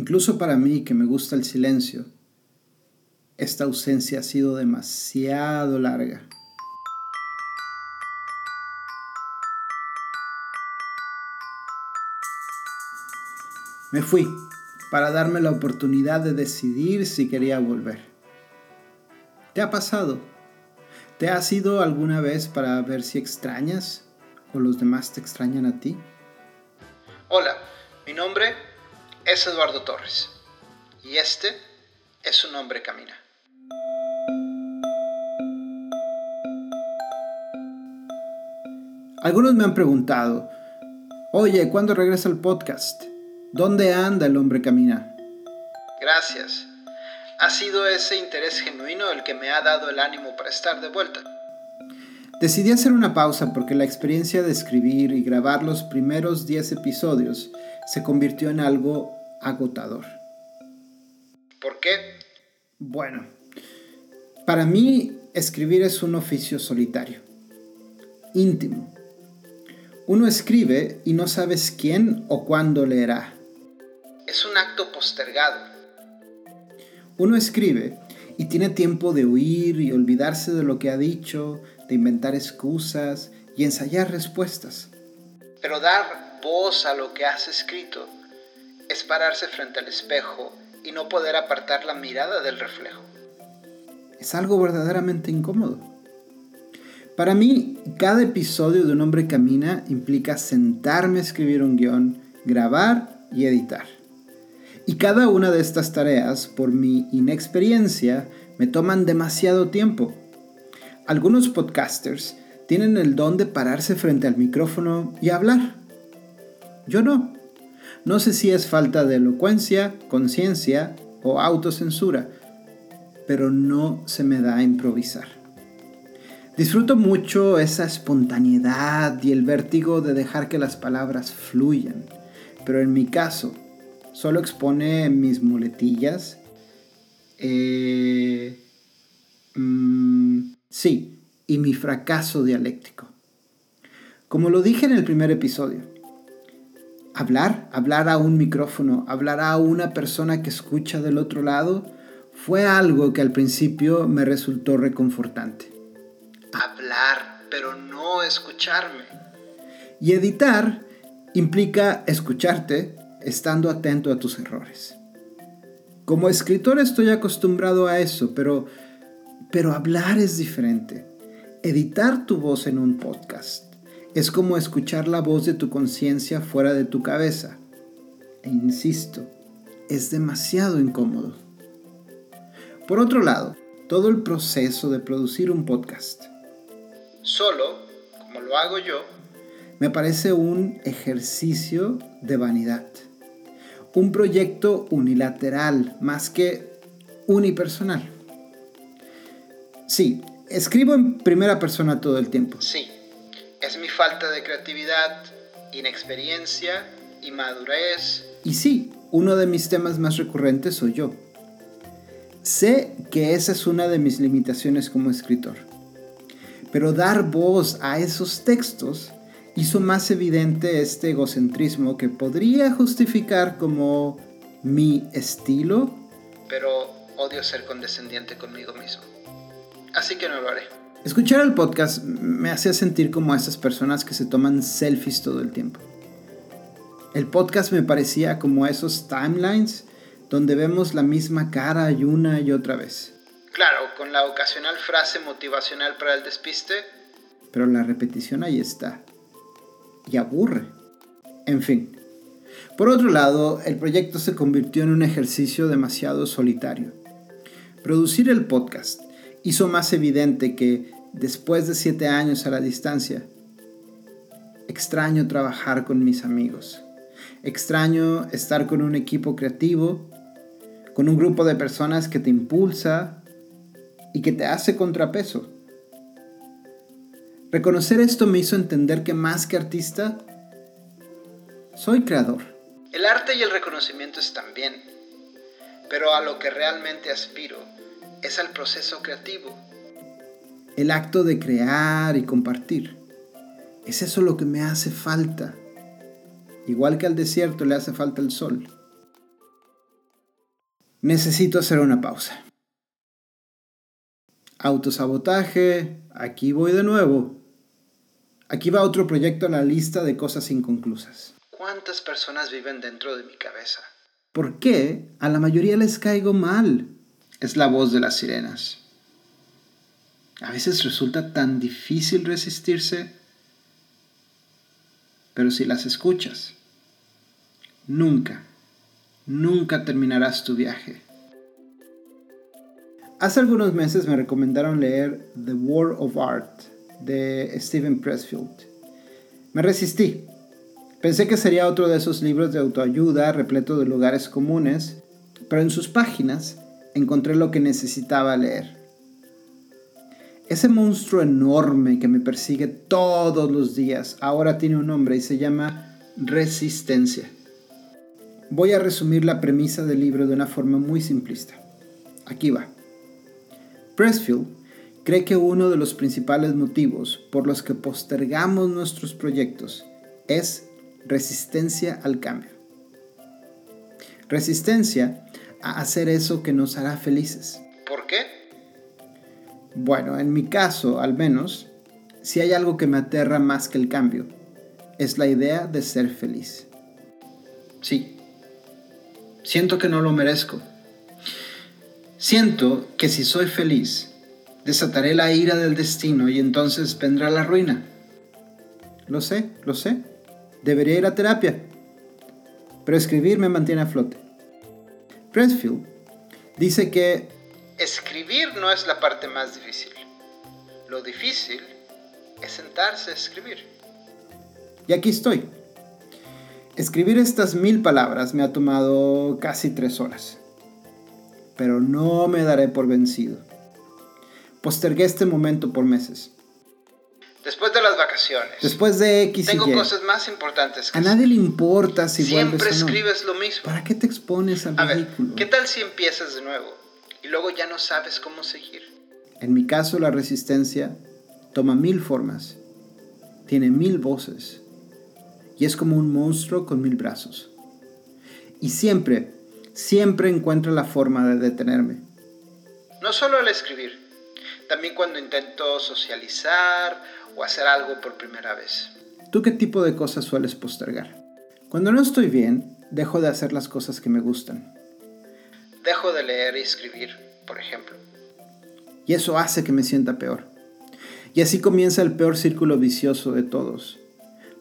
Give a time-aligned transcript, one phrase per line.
[0.00, 2.06] Incluso para mí, que me gusta el silencio,
[3.36, 6.26] esta ausencia ha sido demasiado larga.
[13.92, 14.26] Me fui
[14.90, 18.00] para darme la oportunidad de decidir si quería volver.
[19.52, 20.18] ¿Te ha pasado?
[21.18, 24.08] ¿Te has ido alguna vez para ver si extrañas
[24.54, 25.94] o los demás te extrañan a ti?
[27.28, 27.54] Hola,
[28.06, 28.69] mi nombre
[29.24, 30.28] es Eduardo Torres
[31.04, 31.56] y este
[32.22, 33.14] es un hombre camina.
[39.22, 40.48] Algunos me han preguntado,
[41.32, 43.02] oye, ¿cuándo regresa el podcast?
[43.52, 45.14] ¿Dónde anda el hombre camina?
[46.00, 46.66] Gracias.
[47.38, 50.88] Ha sido ese interés genuino el que me ha dado el ánimo para estar de
[50.88, 51.20] vuelta.
[52.40, 57.50] Decidí hacer una pausa porque la experiencia de escribir y grabar los primeros 10 episodios
[57.86, 60.04] se convirtió en algo agotador.
[61.60, 61.90] ¿Por qué?
[62.78, 63.26] Bueno,
[64.46, 67.20] para mí escribir es un oficio solitario,
[68.34, 68.94] íntimo.
[70.06, 73.34] Uno escribe y no sabes quién o cuándo leerá
[74.30, 75.60] es un acto postergado.
[77.18, 77.98] Uno escribe
[78.38, 83.32] y tiene tiempo de huir y olvidarse de lo que ha dicho, de inventar excusas
[83.56, 84.88] y ensayar respuestas.
[85.60, 88.08] Pero dar voz a lo que has escrito
[88.88, 90.52] es pararse frente al espejo
[90.84, 93.02] y no poder apartar la mirada del reflejo.
[94.18, 95.78] Es algo verdaderamente incómodo.
[97.16, 103.26] Para mí, cada episodio de Un hombre camina implica sentarme a escribir un guion, grabar
[103.32, 103.84] y editar.
[104.86, 110.14] Y cada una de estas tareas, por mi inexperiencia, me toman demasiado tiempo.
[111.06, 115.79] Algunos podcasters tienen el don de pararse frente al micrófono y hablar.
[116.90, 117.32] Yo no.
[118.04, 122.28] No sé si es falta de elocuencia, conciencia o autocensura,
[123.28, 125.28] pero no se me da a improvisar.
[126.56, 132.06] Disfruto mucho esa espontaneidad y el vértigo de dejar que las palabras fluyan,
[132.66, 133.54] pero en mi caso,
[134.12, 136.38] solo expone mis muletillas.
[137.38, 138.58] Eh,
[139.54, 143.08] mm, sí, y mi fracaso dialéctico.
[144.26, 145.89] Como lo dije en el primer episodio,
[147.20, 151.84] hablar, hablar a un micrófono, hablar a una persona que escucha del otro lado,
[152.32, 155.70] fue algo que al principio me resultó reconfortante.
[156.52, 159.04] Hablar, pero no escucharme.
[160.00, 160.80] Y editar
[161.34, 164.96] implica escucharte, estando atento a tus errores.
[166.06, 168.66] Como escritor estoy acostumbrado a eso, pero,
[169.52, 171.06] pero hablar es diferente.
[171.62, 173.69] Editar tu voz en un podcast
[174.14, 177.58] es como escuchar la voz de tu conciencia fuera de tu cabeza.
[178.42, 179.26] E insisto,
[179.88, 181.34] es demasiado incómodo.
[182.88, 183.56] Por otro lado,
[183.88, 186.24] todo el proceso de producir un podcast.
[187.22, 187.78] Solo,
[188.18, 189.02] como lo hago yo,
[189.78, 192.86] me parece un ejercicio de vanidad
[193.94, 196.70] un proyecto unilateral más que
[197.26, 198.08] unipersonal.
[199.86, 202.60] Sí, escribo en primera persona todo el tiempo.
[202.60, 202.88] Sí,
[203.70, 205.22] es mi falta de creatividad,
[205.72, 206.84] inexperiencia
[207.22, 208.24] y madurez.
[208.42, 211.14] Y sí, uno de mis temas más recurrentes soy yo.
[212.42, 215.54] Sé que esa es una de mis limitaciones como escritor.
[216.72, 219.12] Pero dar voz a esos textos
[219.54, 224.18] hizo más evidente este egocentrismo que podría justificar como
[224.64, 225.94] mi estilo.
[226.48, 229.04] Pero odio ser condescendiente conmigo mismo.
[229.94, 230.79] Así que no lo haré.
[231.02, 235.40] Escuchar el podcast me hacía sentir como a esas personas que se toman selfies todo
[235.40, 235.80] el tiempo.
[237.14, 239.86] El podcast me parecía como esos timelines
[240.28, 243.14] donde vemos la misma cara y una y otra vez.
[243.50, 246.74] Claro, con la ocasional frase motivacional para el despiste.
[247.50, 249.00] Pero la repetición ahí está
[250.06, 250.66] y aburre.
[251.46, 251.96] En fin.
[252.76, 256.92] Por otro lado, el proyecto se convirtió en un ejercicio demasiado solitario.
[257.82, 259.00] Producir el podcast
[259.42, 263.24] hizo más evidente que, después de siete años a la distancia,
[264.68, 266.82] extraño trabajar con mis amigos.
[267.42, 270.10] Extraño estar con un equipo creativo,
[270.94, 273.22] con un grupo de personas que te impulsa
[274.12, 275.50] y que te hace contrapeso.
[277.50, 280.18] Reconocer esto me hizo entender que más que artista,
[281.74, 282.42] soy creador.
[282.92, 284.74] El arte y el reconocimiento están bien,
[285.88, 287.58] pero a lo que realmente aspiro
[288.22, 289.56] es al proceso creativo.
[290.76, 292.96] El acto de crear y compartir.
[293.86, 295.54] Es eso lo que me hace falta.
[296.66, 298.68] Igual que al desierto le hace falta el sol.
[301.00, 302.44] Necesito hacer una pausa.
[304.58, 307.40] Autosabotaje, aquí voy de nuevo.
[308.48, 311.34] Aquí va otro proyecto a la lista de cosas inconclusas.
[311.50, 313.80] ¿Cuántas personas viven dentro de mi cabeza?
[314.32, 316.99] ¿Por qué a la mayoría les caigo mal?
[317.40, 318.78] Es la voz de las sirenas.
[320.42, 323.12] A veces resulta tan difícil resistirse,
[325.34, 326.52] pero si las escuchas,
[327.86, 328.42] nunca,
[329.26, 331.00] nunca terminarás tu viaje.
[333.18, 336.62] Hace algunos meses me recomendaron leer The War of Art
[337.00, 338.48] de Steven Pressfield.
[339.52, 340.24] Me resistí.
[341.02, 345.02] Pensé que sería otro de esos libros de autoayuda repleto de lugares comunes,
[345.48, 346.59] pero en sus páginas
[346.94, 348.76] encontré lo que necesitaba leer.
[350.48, 355.38] Ese monstruo enorme que me persigue todos los días ahora tiene un nombre y se
[355.38, 357.30] llama resistencia.
[358.50, 361.54] Voy a resumir la premisa del libro de una forma muy simplista.
[362.26, 362.66] Aquí va.
[363.94, 364.46] Pressfield
[365.04, 369.84] cree que uno de los principales motivos por los que postergamos nuestros proyectos
[370.26, 370.64] es
[371.06, 372.50] resistencia al cambio.
[374.28, 375.26] Resistencia
[375.62, 377.60] a hacer eso que nos hará felices.
[377.86, 378.26] ¿Por qué?
[379.74, 381.68] Bueno, en mi caso, al menos,
[382.22, 384.26] si hay algo que me aterra más que el cambio,
[384.98, 386.66] es la idea de ser feliz.
[387.80, 388.16] Sí,
[389.42, 390.60] siento que no lo merezco.
[392.18, 394.10] Siento que si soy feliz,
[394.66, 397.86] desataré la ira del destino y entonces vendrá la ruina.
[399.06, 400.02] Lo sé, lo sé.
[400.62, 401.62] Debería ir a terapia.
[402.84, 404.18] Pero escribir me mantiene a flote.
[405.32, 405.86] Pressfield
[406.56, 407.28] dice que
[407.78, 409.92] Escribir no es la parte más difícil.
[410.88, 411.60] Lo difícil
[412.42, 413.58] es sentarse a escribir.
[414.86, 415.44] Y aquí estoy.
[416.76, 420.38] Escribir estas mil palabras me ha tomado casi tres horas.
[421.56, 423.38] Pero no me daré por vencido.
[424.60, 426.32] Postergué este momento por meses.
[427.44, 428.52] Después de las vacaciones.
[428.60, 432.58] Después de X Tengo y cosas más importantes que A nadie le importa si Siempre
[432.58, 432.86] vuelves o no.
[432.86, 433.62] escribes lo mismo.
[433.64, 435.34] ¿Para qué te expones al A ver, ridículo?
[435.36, 436.76] ¿qué tal si empiezas de nuevo
[437.22, 438.82] y luego ya no sabes cómo seguir?
[439.40, 440.96] En mi caso, la resistencia
[441.54, 442.56] toma mil formas,
[443.46, 444.60] tiene mil voces
[445.58, 447.50] y es como un monstruo con mil brazos.
[448.60, 449.32] Y siempre,
[449.72, 452.02] siempre encuentra la forma de detenerme.
[453.00, 453.98] No solo al escribir,
[454.68, 457.02] también cuando intento socializar
[457.36, 458.90] o hacer algo por primera vez.
[459.30, 461.16] ¿Tú qué tipo de cosas sueles postergar?
[461.68, 464.74] Cuando no estoy bien, dejo de hacer las cosas que me gustan.
[465.84, 467.10] Dejo de leer y escribir,
[467.46, 467.96] por ejemplo.
[469.06, 470.44] Y eso hace que me sienta peor.
[471.32, 473.98] Y así comienza el peor círculo vicioso de todos.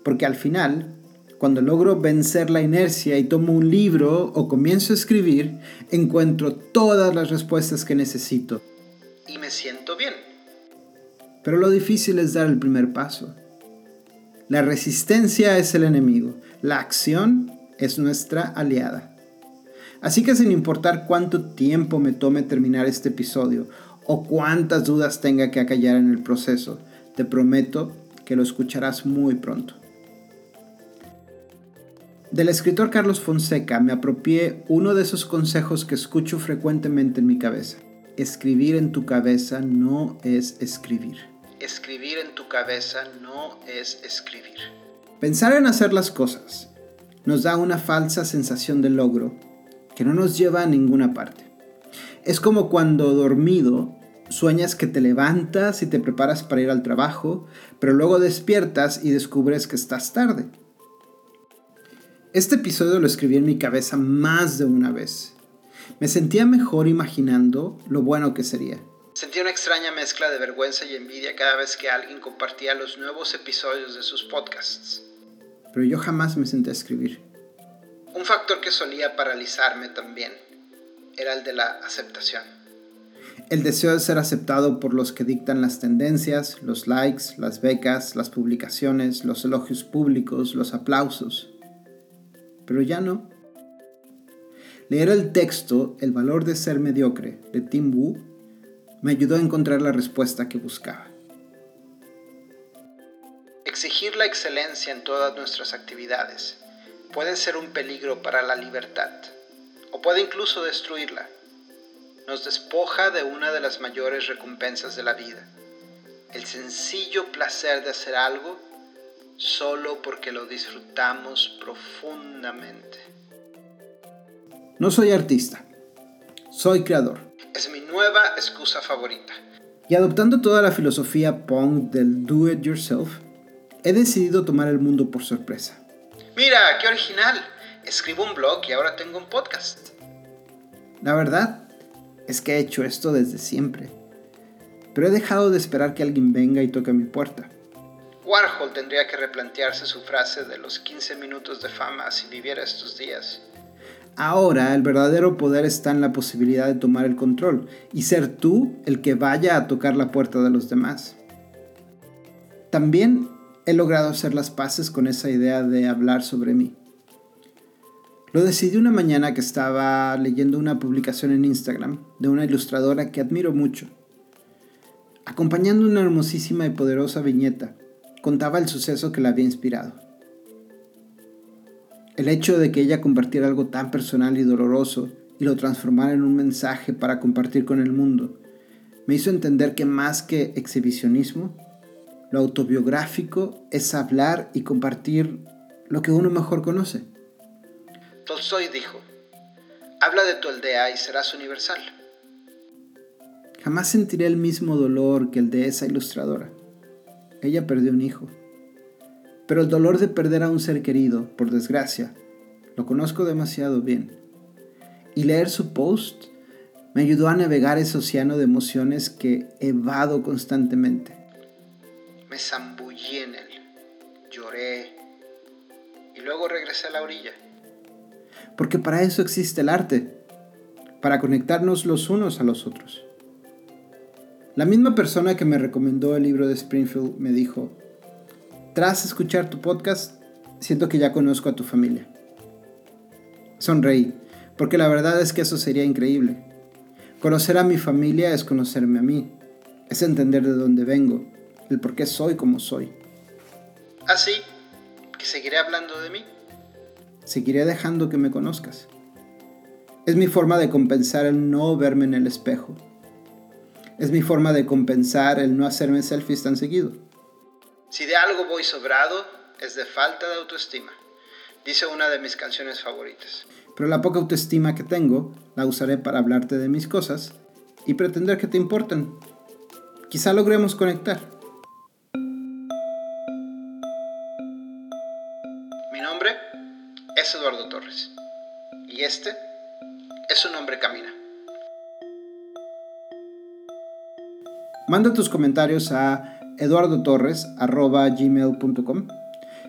[0.04, 0.96] Porque al final,
[1.40, 5.58] cuando logro vencer la inercia y tomo un libro o comienzo a escribir,
[5.90, 8.62] encuentro todas las respuestas que necesito.
[9.28, 10.29] Y me siento bien.
[11.44, 13.36] Pero lo difícil es dar el primer paso.
[14.48, 19.16] La resistencia es el enemigo, la acción es nuestra aliada.
[20.02, 23.68] Así que sin importar cuánto tiempo me tome terminar este episodio
[24.06, 26.80] o cuántas dudas tenga que acallar en el proceso,
[27.16, 27.92] te prometo
[28.26, 29.76] que lo escucharás muy pronto.
[32.32, 37.40] Del escritor Carlos Fonseca me apropié uno de esos consejos que escucho frecuentemente en mi
[37.40, 37.78] cabeza.
[38.20, 41.20] Escribir en tu cabeza no es escribir.
[41.62, 44.58] Escribir en tu cabeza no es escribir.
[45.22, 46.68] Pensar en hacer las cosas
[47.24, 49.40] nos da una falsa sensación de logro
[49.96, 51.46] que no nos lleva a ninguna parte.
[52.26, 53.96] Es como cuando dormido
[54.28, 57.48] sueñas que te levantas y te preparas para ir al trabajo,
[57.80, 60.46] pero luego despiertas y descubres que estás tarde.
[62.34, 65.39] Este episodio lo escribí en mi cabeza más de una vez.
[66.00, 68.80] Me sentía mejor imaginando lo bueno que sería.
[69.14, 73.34] Sentí una extraña mezcla de vergüenza y envidia cada vez que alguien compartía los nuevos
[73.34, 75.04] episodios de sus podcasts.
[75.74, 77.20] Pero yo jamás me senté a escribir.
[78.16, 80.32] Un factor que solía paralizarme también
[81.18, 82.44] era el de la aceptación.
[83.50, 88.16] El deseo de ser aceptado por los que dictan las tendencias, los likes, las becas,
[88.16, 91.50] las publicaciones, los elogios públicos, los aplausos.
[92.66, 93.30] Pero ya no.
[94.90, 98.18] Leer el texto El valor de ser mediocre de Tim Wu
[99.04, 101.06] me ayudó a encontrar la respuesta que buscaba.
[103.66, 106.58] Exigir la excelencia en todas nuestras actividades
[107.14, 109.12] puede ser un peligro para la libertad
[109.92, 111.30] o puede incluso destruirla.
[112.28, 115.48] Nos despoja de una de las mayores recompensas de la vida,
[116.34, 118.60] el sencillo placer de hacer algo
[119.38, 123.20] solo porque lo disfrutamos profundamente.
[124.80, 125.66] No soy artista.
[126.52, 127.20] Soy creador.
[127.54, 129.34] Es mi nueva excusa favorita.
[129.90, 133.10] Y adoptando toda la filosofía punk del do it yourself,
[133.84, 135.86] he decidido tomar el mundo por sorpresa.
[136.38, 137.46] Mira, qué original.
[137.84, 139.90] Escribo un blog y ahora tengo un podcast.
[141.02, 141.68] La verdad
[142.30, 143.90] es que he hecho esto desde siempre.
[144.96, 147.50] Pero he dejado de esperar que alguien venga y toque mi puerta.
[148.24, 152.98] Warhol tendría que replantearse su frase de los 15 minutos de fama si viviera estos
[152.98, 153.42] días.
[154.22, 158.76] Ahora el verdadero poder está en la posibilidad de tomar el control y ser tú
[158.86, 161.16] el que vaya a tocar la puerta de los demás.
[162.70, 163.30] También
[163.66, 166.76] he logrado hacer las paces con esa idea de hablar sobre mí.
[168.34, 173.22] Lo decidí una mañana que estaba leyendo una publicación en Instagram de una ilustradora que
[173.22, 173.88] admiro mucho.
[175.24, 177.78] Acompañando una hermosísima y poderosa viñeta,
[178.22, 180.09] contaba el suceso que la había inspirado.
[182.20, 185.10] El hecho de que ella compartiera algo tan personal y doloroso
[185.40, 188.42] y lo transformara en un mensaje para compartir con el mundo,
[189.08, 191.56] me hizo entender que más que exhibicionismo,
[192.30, 195.46] lo autobiográfico es hablar y compartir
[195.88, 197.06] lo que uno mejor conoce.
[198.26, 199.00] Tolstoy dijo,
[200.02, 201.80] habla de tu aldea y serás universal.
[203.64, 206.52] Jamás sentiré el mismo dolor que el de esa ilustradora.
[207.42, 208.28] Ella perdió un hijo.
[209.50, 212.14] Pero el dolor de perder a un ser querido, por desgracia,
[212.78, 214.18] lo conozco demasiado bien.
[215.14, 216.28] Y leer su post
[216.96, 221.14] me ayudó a navegar ese océano de emociones que evado constantemente.
[222.30, 223.48] Me zambullí en él,
[224.32, 224.96] lloré
[226.16, 227.32] y luego regresé a la orilla
[228.60, 230.12] porque para eso existe el arte,
[231.02, 233.06] para conectarnos los unos a los otros.
[234.58, 237.72] La misma persona que me recomendó el libro de Springfield me dijo,
[238.74, 240.22] tras escuchar tu podcast,
[240.60, 242.08] siento que ya conozco a tu familia.
[243.58, 244.14] Sonreí,
[244.58, 246.44] porque la verdad es que eso sería increíble.
[247.20, 249.32] Conocer a mi familia es conocerme a mí,
[249.90, 251.26] es entender de dónde vengo,
[251.70, 252.92] el por qué soy como soy.
[254.08, 254.34] Así
[255.18, 256.24] que seguiré hablando de mí
[257.30, 258.88] seguiré dejando que me conozcas.
[260.08, 262.76] Es mi forma de compensar el no verme en el espejo.
[264.00, 266.92] Es mi forma de compensar el no hacerme selfies tan seguido.
[267.90, 269.26] Si de algo voy sobrado,
[269.60, 270.92] es de falta de autoestima,
[271.66, 273.46] dice una de mis canciones favoritas.
[273.76, 277.34] Pero la poca autoestima que tengo la usaré para hablarte de mis cosas
[277.86, 279.20] y pretender que te importan.
[280.10, 281.20] Quizá logremos conectar.
[287.20, 288.12] es Eduardo Torres.
[288.88, 289.32] Y este
[290.30, 291.14] es un hombre camina.
[294.88, 299.08] Manda tus comentarios a eduardotorres.gmail.com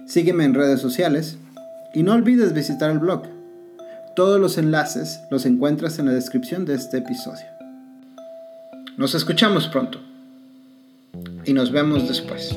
[0.06, 1.38] Sígueme en redes sociales
[1.94, 3.22] y no olvides visitar el blog.
[4.16, 7.46] Todos los enlaces los encuentras en la descripción de este episodio.
[8.96, 10.00] Nos escuchamos pronto
[11.44, 12.56] y nos vemos después.